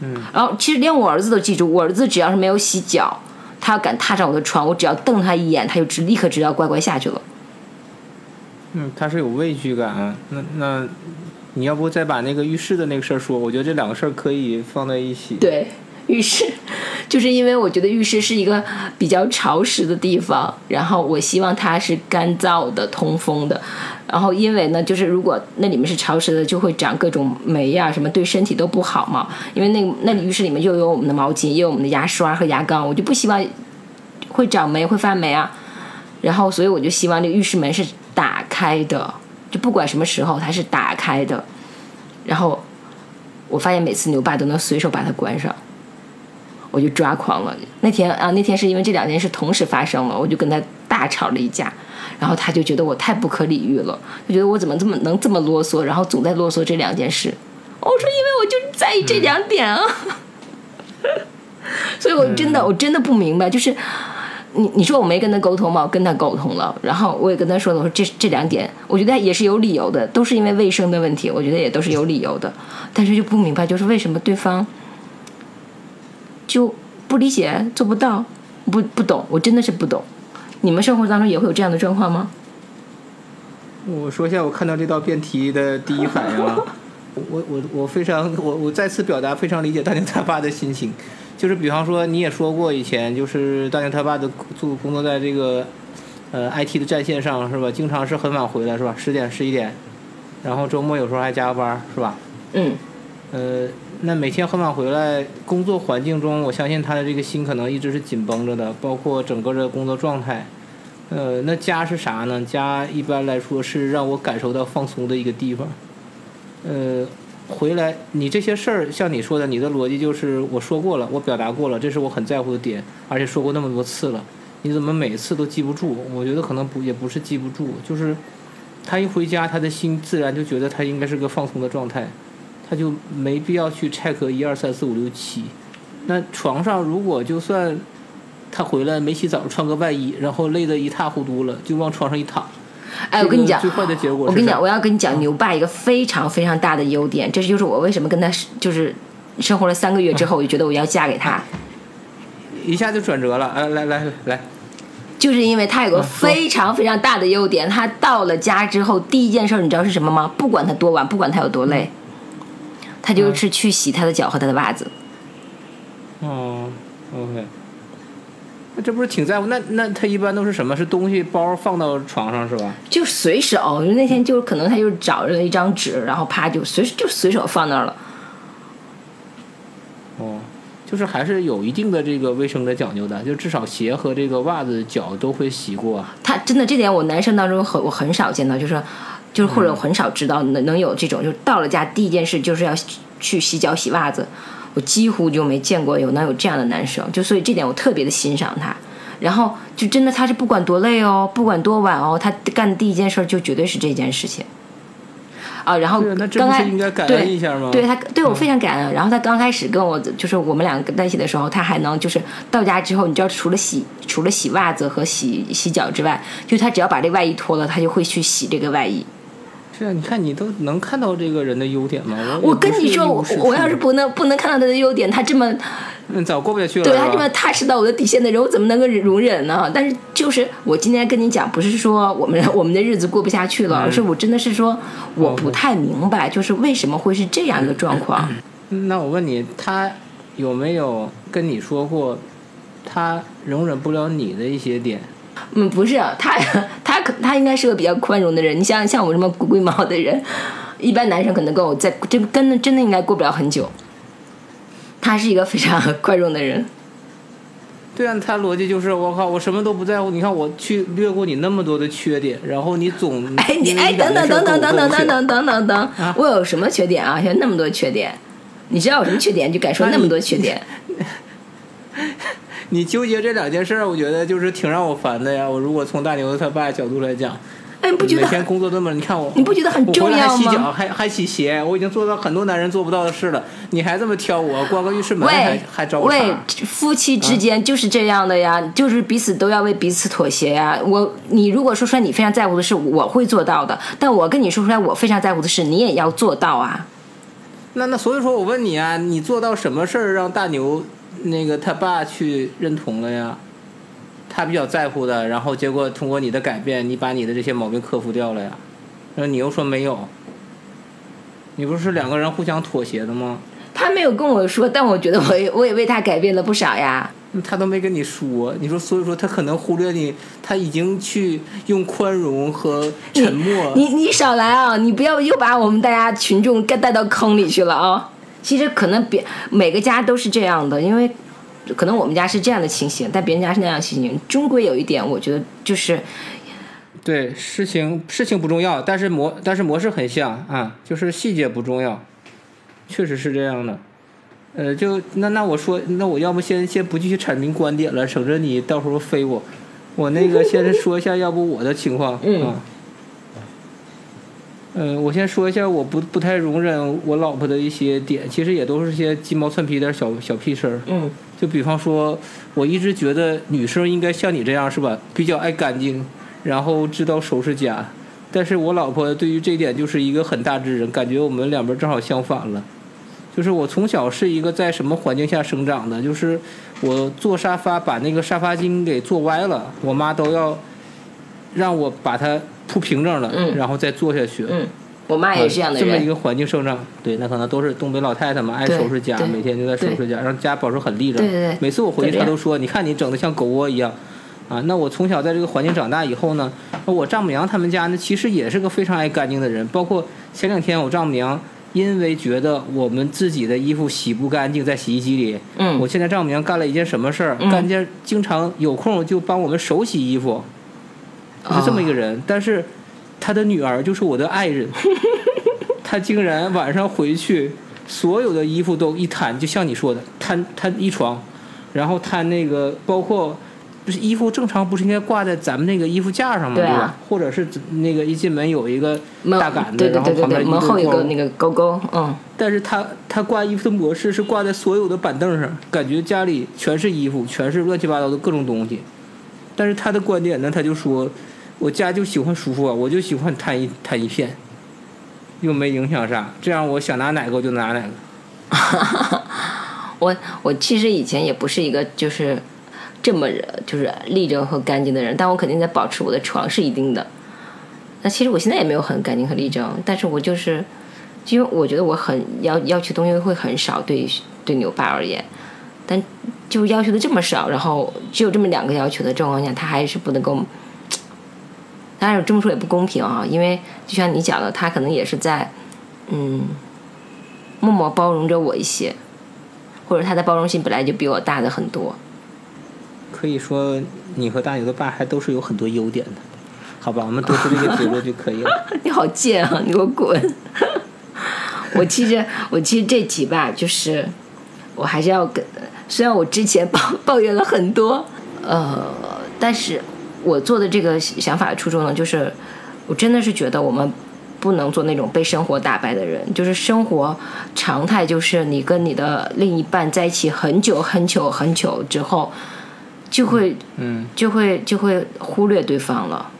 [0.00, 0.16] 嗯。
[0.32, 3.20] 然后其实连我儿子都记住，我儿子只要是没有洗脚，
[3.60, 7.22] 他要敢踏上我的床，我只要瞪他一眼，他就知立刻知道乖乖下去了。
[8.72, 10.16] 嗯，他是有畏惧感。
[10.30, 10.88] 那那，
[11.54, 13.38] 你要不再把那个浴室的那个事儿说？
[13.38, 15.36] 我觉得这两个事儿可以放在一起。
[15.36, 15.68] 对，
[16.08, 16.44] 浴室，
[17.08, 18.62] 就是因为我觉得浴室是一个
[18.98, 23.60] 比较潮湿的地方，然后我希望它是干燥的、通风的。
[24.08, 29.28] 然后因为呢，就是如果那里面是潮湿的，就会长各种霉呀、什么对身体都不好嘛。
[29.54, 33.42] 因为那那里浴室里面又有我们的毛巾，也有我们的牙刷和牙膏，我就不希望
[34.28, 35.50] 会长霉、会发霉啊。
[36.20, 39.14] 然后所以我就希望这个浴室门是打开的，
[39.50, 41.42] 就不管什么时候它是打开的。
[42.26, 42.62] 然后
[43.48, 45.54] 我发现每次牛爸都能随手把它关上。
[46.72, 47.54] 我就抓狂了。
[47.82, 51.72] 那天啊，那天是因为这两件事同时发生了，我就跟他大吵了一架，
[52.18, 57.32] 然后他就觉得我太不可理喻了，就觉得我怎么这么能这么啰嗦，然后总在啰嗦这两件事。
[57.78, 59.80] 我说因为我就在意这两点啊，
[61.98, 63.74] 所以我真的我真的不明白，就是
[64.54, 65.82] 你你说我没跟他沟通吗？
[65.82, 72.52] 我跟他沟通了，然后我也跟他说了，我说这这两点，我觉得也是有理由的，都是因为卫生的问题，我觉得也都是有理由的，
[72.94, 74.66] 但是就不明白，就是为什么对方。
[76.46, 76.74] 就
[77.08, 78.24] 不理解，做不到，
[78.66, 80.02] 不不懂，我真的是不懂。
[80.62, 82.30] 你们生活当中也会有这样的状况吗？
[83.84, 86.56] 我说一下我看到这道辩题的第一反应啊，
[87.14, 90.92] 我我我非常我我再次表达非常理解大牛他爸的心情，
[91.36, 95.66] 就是比方说你也说过以前就是大牛他爸的做工作在这个
[96.30, 97.72] 呃 IT 的战线上是吧？
[97.72, 98.94] 经常是很晚回来是吧？
[98.96, 99.74] 十点十一点，
[100.44, 102.14] 然后周末有时候还加个班是吧？
[102.52, 102.74] 嗯，
[103.32, 103.66] 呃，
[104.04, 110.44] 那每天很晚回来，工作环境中，我相信他的这个心可能一直是紧绷着的，包括整个的工作状态。
[111.08, 112.44] 呃，那家是啥呢？
[112.44, 115.68] 家一般来说是让我感受到放松的一个地方。
[116.64, 117.06] 呃，
[117.46, 124.24] 回来你这些事儿，像你说的，你的逻辑就是我说过了，我表达过了，这是我很在乎的点，而且说过那么多次了，
[124.62, 125.96] 你怎么每次都记不住？
[126.12, 128.16] 我觉得可能不也不是记不住，就是
[128.84, 132.08] 他一回家，他的心自然就觉得他应该是个放松的状态，
[132.72, 135.44] 他就没必要去 check 一二三四五六七。
[136.06, 137.78] 那床上如果就算
[138.50, 142.46] 他回来没洗澡，穿个外衣，然后累得一塌糊涂了，就往床上一躺。
[143.10, 148.94] 哎，我跟你讲，最坏的结果，我跟你讲，我要跟你讲牛爸一个非常非常大的优点，这就是我为什么跟他就是
[149.38, 151.42] 生活了三个月之后，我就觉得我要嫁给他，
[152.64, 153.48] 一下就转折了。
[153.48, 154.40] 啊，来来来，
[155.18, 160.32] 就是因为他有个非常非常大的优点，他到了家之后第一件事你知道是什么吗？
[160.38, 161.90] 不管他多晚，不管他有多累，
[163.02, 164.86] 他就是去洗他的脚和他的袜子。
[166.20, 166.70] 哦
[167.12, 167.44] ，OK。
[168.74, 169.48] 那这不是挺在乎？
[169.48, 170.74] 那那他一般都是什么？
[170.74, 172.72] 是东西包放到床上是吧？
[172.88, 177.94] 就随手，就那天就可能他就找着了一张纸，然后啪就随就随手放那儿了。
[180.18, 180.38] 哦，
[180.86, 186.02] 就是还是有一定的这个卫生的讲究的，就至少鞋和这个袜子脚都会洗过。
[186.22, 188.82] 他真的这点我男生当中很我很少见到，就是
[189.32, 192.74] 就是或者很少知道能能有这种，就到了家第一件事就是要
[193.18, 194.26] 去洗脚洗袜子。
[194.74, 198.74] 我几乎就没见过有能有这样的男生，就所以这点我特别的欣赏他。
[199.20, 204.44] 然后就真的他是不管多累哦，不管多晚哦，他干的第一件事就绝对是这件事情。
[205.64, 206.02] 啊，然后
[206.34, 206.64] 刚开
[207.06, 207.38] 对
[207.70, 208.92] 对他对我非常感恩。
[208.92, 219.04] 然后他刚开始跟我就是我们两个在一起的时候，他还能就是到家之后，你知道除了洗除了洗袜子和洗洗脚之外，就他只要把这外衣脱了，他就会去洗这个外衣。
[219.76, 222.16] 是啊，你看你都能看到这个人的优点吗？
[222.42, 225.50] 我我跟你说，我我要是不能不能看到他的优点，他这么，
[226.08, 226.84] 嗯，早过不下去了。
[226.84, 229.70] 对他这么踏实到我的底线的人，我怎么能够容忍呢？
[229.72, 234.78] 但是就是我今天跟你讲，不是说我们我们的日子过不下去了，而是我真的是说
[235.14, 238.28] 我不太明白，就是为什么会是这样一个状况。
[238.68, 239.90] 那我问你，他
[240.36, 242.18] 有没有跟你说过，
[242.84, 245.00] 他容忍不了你的一些点？
[245.54, 246.38] 嗯，不是他，
[246.82, 248.58] 他可他应该是个比较宽容的人。
[248.58, 250.22] 你像像我这么龟龟毛的人，
[250.78, 253.70] 一般男生可能跟我在这跟的真的应该过不了很久。
[255.00, 256.64] 他是一个非常 宽容的人。
[257.94, 260.10] 对啊，他逻辑就是我靠，我什么都不在乎。
[260.10, 267.20] 你看我去略过你那么多的缺点，然后你总 哎你哎等等等等等等等等等等等，我有什么缺点啊？
[267.20, 268.16] 现在那么多缺点，
[268.68, 270.60] 你知道有什么缺点就敢说那么多缺点。
[272.72, 275.46] 你纠结这两件事儿，我觉得就是挺让我烦的呀。
[275.46, 277.36] 我如果从大牛他爸角度来讲，
[277.82, 280.36] 哎，不觉得每天工作那么，你看我，你不觉得很重要吗？
[280.38, 284.64] 洗脚还还洗鞋，我已经做到很多男人做不到的事了，你还这么挑我？
[284.68, 290.80] 关个浴室门还还找我喂，夫妻之间就是这样的呀，就是彼此都要为彼此妥协呀。
[290.82, 293.78] 我你如果说出来你非常在乎的事，我会做到的。
[293.98, 296.86] 但我跟你说出来我非常在乎的事，你也要做到啊。
[297.74, 300.82] 那那所以说我问你啊，你做到什么事儿让大牛？
[301.24, 303.36] 那个他爸去认同了呀，
[304.28, 308.50] 他比较在乎的，然后结果通过你的改变，你把你的这些毛病克服掉了呀，
[309.14, 310.08] 然后你又说没有，
[311.56, 313.38] 你不是两个人互相妥协的吗？
[313.74, 317.10] 他没有跟我说，但我觉得我也 我也为他改变了不少呀。
[317.42, 323.72] 他都没跟你说，你说所以说他可能忽略你，他已经去用宽容和沉默。
[323.74, 324.76] 你你少来啊！
[324.76, 328.10] 你不要又把我们大家群众该带到坑里去了啊！
[328.42, 331.10] 其实可能别每个家都是这样的，因为
[331.76, 334.20] 可能我们家是这样的情形，但别人家是那样情形。
[334.28, 336.00] 终归有一点，我觉得就是，
[337.04, 342.02] 对事情事情不重要，但是模但是模式很像啊，就是细节不重要，
[342.88, 343.78] 确实是这样的。
[344.54, 349.42] 呃，就那那我说，那我要不先先不继续阐明观点了，省着你到时候飞我。
[349.94, 352.54] 我那个先说一下，要不我的情况嗯。
[354.74, 360.80] 嗯，我先说一下，我不不太容忍我老婆的一些点，其实也都是些鸡毛蒜皮点小小屁事儿。
[360.86, 362.18] 嗯，就比方说，
[362.54, 366.02] 我一直觉得女生应该像你这样是吧，比较爱干净，
[366.42, 367.86] 然后知道收拾家。
[368.32, 372.64] 但是我老婆对于这点就是一个很大之人，感觉我们两边正好相反了。
[373.36, 376.40] 就是我从小是一个在什么环境下生长的，就是
[376.80, 380.58] 我坐沙发把那个沙发巾给坐歪了，我妈都要
[381.54, 382.40] 让我把它。
[382.72, 384.46] 铺平整了，然后再坐下去。
[384.48, 384.66] 嗯，
[385.08, 385.86] 我妈也是这样的人。
[385.86, 391.18] 这么一个环境生长，对，那可能都是东北老太太嘛，爱收拾家，每天就在收拾家，让家保持很立正。
[391.18, 393.92] 对对对每次我回去，她都说：“你看你整的像狗窝一样。”
[394.48, 396.52] 啊，那我从小在这个环境长大以后呢，
[396.86, 399.66] 那我丈母娘他们家呢，其实也是个非常爱干净的人。
[399.68, 401.40] 包括前两天我丈母娘
[401.72, 407.36] 因为觉得我们自己的衣服洗不干净，在洗衣机里，嗯我现在丈母娘干了一件什么事儿？
[407.40, 410.42] 嗯干件经常有空就帮我们手洗衣服，
[411.50, 412.22] 是这么一个人。
[412.26, 412.64] 但是
[413.20, 414.68] 他的女儿就是我的爱人，
[415.82, 417.52] 他竟然晚上回去，
[417.86, 421.22] 所有的衣服都一摊，就像你说的，摊摊一床，
[421.72, 423.36] 然后摊那个包括。
[423.84, 426.54] 不是衣服正常不是应该挂在咱们那个衣服架上吗？
[426.54, 426.96] 对啊吧？
[427.08, 428.96] 或者是那个一进门有一个
[429.28, 438.78] 大杆子，对对然后旁边门后有个那个钩钩，嗯，但是他他挂衣服的模式是挂在所有的板凳上，感觉家里全是衣服，全是乱七八糟的各种东西。
[439.56, 441.10] 但是他的观点呢，他就说，
[441.62, 444.36] 我家就喜欢舒服啊，我就喜欢摊一摊一片，
[445.42, 449.22] 又没影响啥，这样我想拿哪个我就拿哪个。
[450.00, 452.36] 我我其实以前也不是一个就是
[453.00, 453.28] 这么
[453.64, 457.06] 就是立正和干净的人，但我肯定在保持我的床是一定的。
[458.02, 460.64] 那其实我现在也没有很干净和立正，但是我就是
[461.28, 464.04] 因为我觉得我很要要求东西会很少，对
[464.44, 465.24] 对牛爸而言，
[465.86, 466.02] 但
[466.48, 470.44] 就要求的这么少，然后只有这么两个要求的状况下，他还是不能够。
[472.02, 475.52] 当然，这么说也不公平啊，因为就像你讲的，他可能也是在，
[476.08, 476.48] 嗯，
[477.60, 478.96] 默默包容着我一些，
[479.86, 481.94] 或者他的包容性本来就比我大的很多。
[483.12, 483.80] 可以说
[484.16, 486.20] 你和大牛的爸还都是有很多优点的，
[486.80, 487.04] 好吧？
[487.06, 488.50] 我们得出这个结论就可以了。
[488.82, 489.62] 你好贱啊！
[489.64, 490.34] 你给我滚！
[491.76, 494.04] 我其实我其实这集吧，就是
[494.74, 495.44] 我还是要跟，
[495.86, 498.04] 虽然我之前抱抱怨了很多，
[498.42, 498.92] 呃，
[499.38, 499.80] 但是
[500.24, 502.32] 我做的这个想法的初衷呢，就是
[502.86, 503.92] 我真的是觉得我们
[504.40, 507.16] 不能做那种被生活打败的人，就是生活
[507.54, 512.32] 常态就是你跟你的另一半在一起很久很久很久之后，
[513.10, 516.30] 就会嗯就会就会忽略对方了，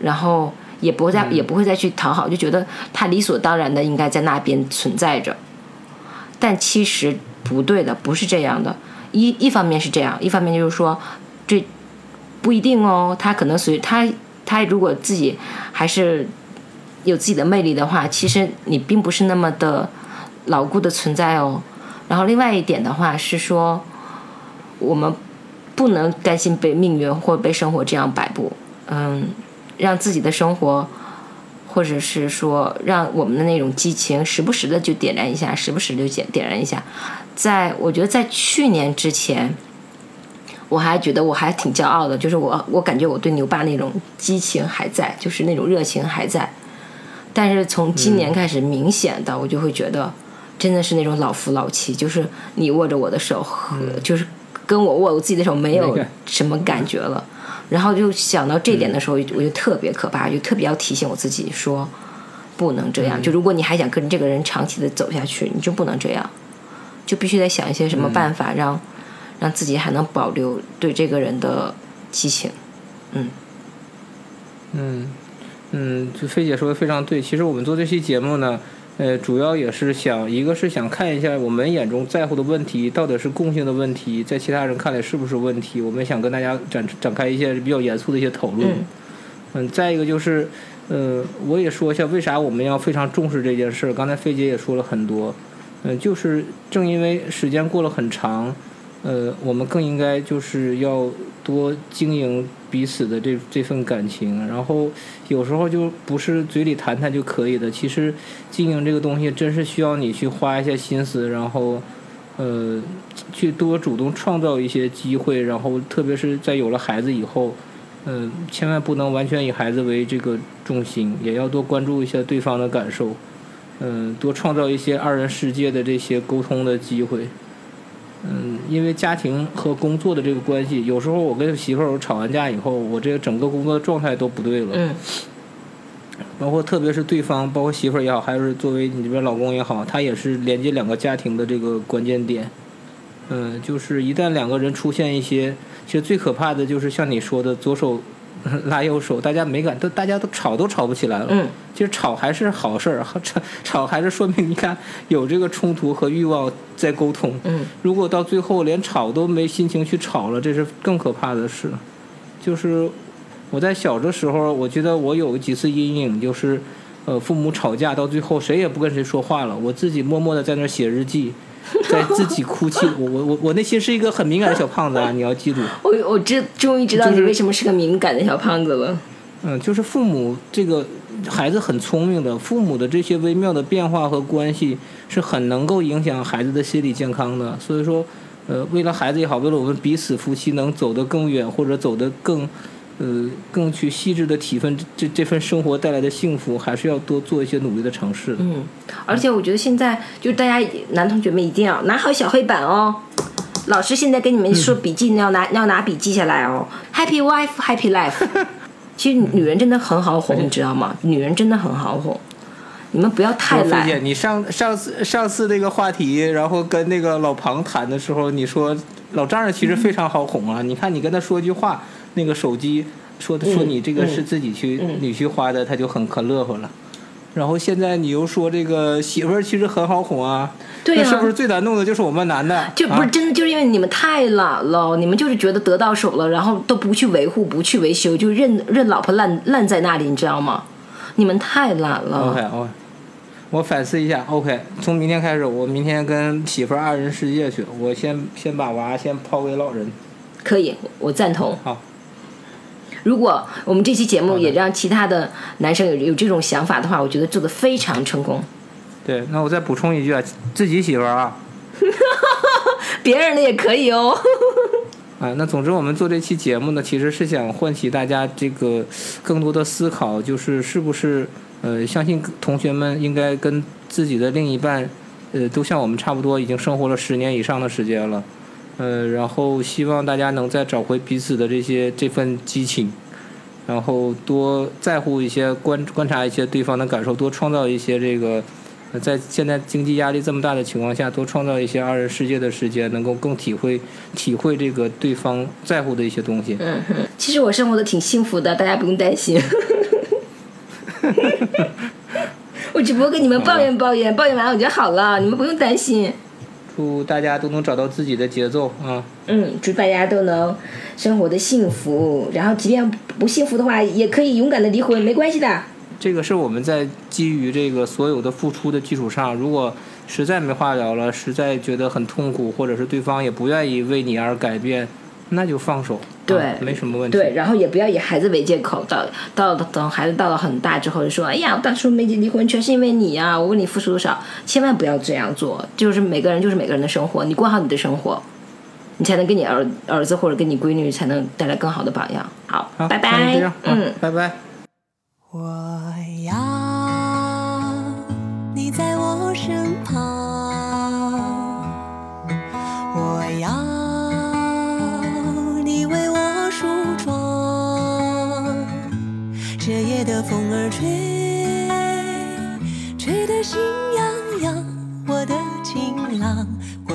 [0.00, 5.36] 然后也不会再、也不会再去讨好，就觉得他理所当然的应该在那边存在着，
[6.38, 8.74] 但其实不对的，不是这样的。
[9.12, 10.98] 一一方面是这样，一方面就是说，
[11.46, 11.64] 这
[12.44, 14.06] 不一定哦，他可能随他
[14.44, 15.38] 他如果自己
[15.72, 16.28] 还是
[17.04, 19.88] 有自己的魅力的话，其实你并不是那么的
[20.44, 21.62] 牢固的存在哦。
[22.06, 23.82] 然后另外一点的话是说，
[24.78, 25.10] 我们
[25.74, 28.52] 不能担心被命运或被生活这样摆布，
[28.88, 29.26] 嗯，
[29.78, 30.86] 让自己的生活，
[31.66, 36.82] 或者是说让我们的那种激情时不时的就点燃一下，时不时就点点燃一下。
[37.34, 39.54] 在我觉得在去年之前，
[40.68, 46.50] 我还觉得我还挺骄傲的，就是我我感觉我对牛爸那种激情还在，就是那种热情还在。
[47.32, 50.12] 但是从今年开始，明显的我就会觉得，
[50.58, 54.26] 真的是那种老夫老妻，就是你握着我的手和，就是
[54.66, 57.22] 跟我握我自己的手没有什么感觉了。
[57.70, 61.88] 然后就想到这点的时候，我就特别可怕，就特别要提醒我自己说，
[62.56, 63.20] 不能这样。
[63.20, 66.30] 就如果你还想跟这个人长期的走下去，你就不能这样，
[67.04, 68.80] 就必须得想一些什么办法让、
[69.40, 71.74] 让自己还能保留对这个人的
[72.10, 72.50] 激情。
[73.12, 73.28] 嗯
[74.72, 75.08] 嗯，
[75.72, 77.20] 嗯就菲姐说的非常对。
[77.22, 78.58] 其实我们做这期节目呢，
[78.98, 85.80] 呃，主要也是想，一个是想看一下我们眼中在乎的问题到底是共性的问题，在其他人看来是不是问题。
[85.80, 88.68] 我们想跟大家展展开一些比较严肃的一些讨论。
[88.68, 88.84] 嗯
[89.56, 90.48] 嗯，再一个就是，
[90.88, 93.94] 呃，我也说一下为啥我们要非常重视这件事儿。
[93.94, 95.32] 刚才菲姐也说了很多，
[95.84, 98.52] 嗯、就是正因为时间过了很长，
[99.04, 101.08] 呃，我们更应该就是要
[101.44, 104.90] 多经营彼此的这这份感情，然后
[105.28, 108.12] 有时候就不是嘴里谈谈就可以的，其实
[108.50, 111.80] 经营这个东西真是需要你去花一些心思，然后。
[112.36, 112.82] 呃，
[113.32, 117.54] 去多主动创造一些机会，然后特别是在有了孩子以后，
[118.06, 123.14] 嗯，千万不能完全以孩子为这个重心，也要多关注一下对方的感受，
[123.78, 127.28] 嗯，多创造一些二人世界的这些沟通的机会。
[128.26, 134.72] 嗯，因为家庭和工作的这个关系，有时候我跟媳妇儿吵完架以后，我这个整个工作状态都不对了。
[134.74, 134.94] 嗯
[136.38, 142.48] 包括特别是对方，包括媳妇儿也好，还是作为你这边老公也好，他也是连接两个家庭的这个关键点。
[143.30, 145.54] 嗯，就是一旦两个人出现一些，
[145.86, 148.00] 其实最可怕的就是像你说的左手
[148.66, 151.26] 拉右手，大家没敢，都大家都吵都吵不起来了。
[151.30, 154.76] 嗯其实吵还是好事儿， 吵吵还是说明你看
[155.08, 157.34] 有这个冲突和欲望在沟通。
[157.44, 161.70] 嗯如果到最后连吵都没心情去吵了，这是更可怕的事。
[162.40, 162.88] 就是
[163.50, 166.60] 我在小的时候，我觉得我有几次阴影，就是
[167.06, 171.32] 呃，父母吵架到最后谁也不跟谁说话了，我自己默默的在那儿写日记，
[171.88, 172.86] 在自己哭泣。
[172.98, 175.60] 我我我我内心是一个很敏感的小胖子啊， 你要记住。
[175.82, 178.98] 我我知终于知道你为什么是个敏感的小胖子了。
[179.42, 180.86] 嗯，就是父母这个
[181.28, 187.58] 孩子很聪明的，父母的这些微妙的变化和关系是很能够影响孩子的心理健康的。
[187.60, 188.04] 所以说，
[188.48, 192.48] 呃，为了孩子也好，为了我们彼此夫妻能走得更远，或者走得更，
[192.98, 198.38] 呃，更去细致的体分这这份生活带来的幸福，还是要多做一些努力的尝试的。
[198.40, 198.64] 嗯，
[199.04, 202.94] 而且我觉得现在就大家男同学们一定要拿好小黑板哦。
[203.66, 206.68] 老师现在跟你们说笔记，你要拿要拿笔记下来哦。
[206.94, 208.26] Happy wife, happy life。
[208.96, 210.94] 其实女人真的很好哄，你知道吗？
[211.02, 212.16] 女人真的很好哄，
[212.92, 213.84] 你们不要太我懒。
[213.84, 218.76] 姐，你上上次上次那个话题，然后跟那个老庞谈的时候，你说
[219.14, 220.62] 老丈人其实非常好哄啊。
[220.62, 221.82] 你看你跟他说一句话，
[222.14, 222.84] 那个手机
[223.18, 226.70] 说的说你这个是自己去嗯女婿花的，他就很可乐呵了。
[227.34, 230.54] 然后现在你又说这个媳妇儿其实很好哄啊，
[230.84, 232.70] 对呀、那是不是最难弄的就是我们男的？
[232.76, 240.62] 就不是啊真的，就是因为你们太懒了，你们就是觉得得到手了，然后都不去维护，不去维修，就任任老婆烂烂在那里，你知道吗？
[241.16, 242.30] 你们太懒了。
[242.30, 242.70] OK OK，
[243.50, 244.24] 我反思一下。
[244.28, 247.64] OK，从明天开始，我明天跟媳妇儿二人世界去。
[247.80, 249.90] 我先先把娃先抛给老人。
[250.44, 251.56] 可以，我赞同。
[251.64, 251.80] 好，
[253.04, 258.42] 如果我们这期节目也让其他的男生有有这种想法的话，我觉得做的非常成功。
[259.06, 260.20] 对，那我再补充一句啊，
[260.52, 261.36] 自己媳妇儿啊。
[263.04, 264.18] 别人的也可以哦。
[265.20, 268.84] 啊，那总之我们做这期节目呢，其实是想唤起大家这个
[269.22, 271.28] 更多的思考，就是是不是
[271.62, 274.88] 呃，相信同学们应该跟自己的另一半，
[275.32, 278.22] 呃，都像我们差不多已经生活了十年以上的时间了，
[278.76, 282.92] 呃，然后希望大家能再找回彼此的这些这份激情，
[283.66, 288.42] 然后多在乎一些观观察一些对方的感受，多创造一些这个。
[288.92, 293.80] 呃在现在经济压力这么大的情况下，多创造一些二人世界的时间，能够更体会
[294.14, 296.56] 体会这个对方在乎的一些东西。
[296.60, 296.80] 嗯，
[297.18, 299.36] 其实我生活的挺幸福的，大家不用担心。
[302.72, 306.12] 我只不过跟你们抱怨抱怨，抱怨完我就好了，你们不用担心。
[306.76, 309.02] 祝大家都能找到自己的节奏啊！
[309.26, 310.54] 嗯，祝大家都能
[310.96, 315.62] 生活的幸福，然后即便不幸福的话，也可以勇敢的离婚，没关系的。
[316.00, 319.72] 这个是我们在基于这个所有的付出的基础上，如果
[320.06, 324.86] 实在没话聊了，实在觉得很痛苦，或者是对方也不愿意为你而改变，
[325.30, 327.16] 那就放手，对啊没什么问题。
[327.16, 329.04] 对，然后也不要以孩子为借口，到
[329.34, 335.66] 到等孩子到了很大之后就说，哎呀，我当初没离婚全是因为你呀、我为你付出多少，千万不要这样做。
[335.76, 338.22] 就是每个人就是每个人的生活，你过好你的生活，
[338.98, 342.24] 你才能给你儿儿子或者给你闺女才能带来更好的榜样。
[342.46, 343.92] 好，好，拜拜嗯。
[344.00, 344.32] 拜拜。
[345.30, 345.40] 我
[346.24, 346.63] 要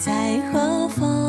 [0.00, 1.19] 在何方？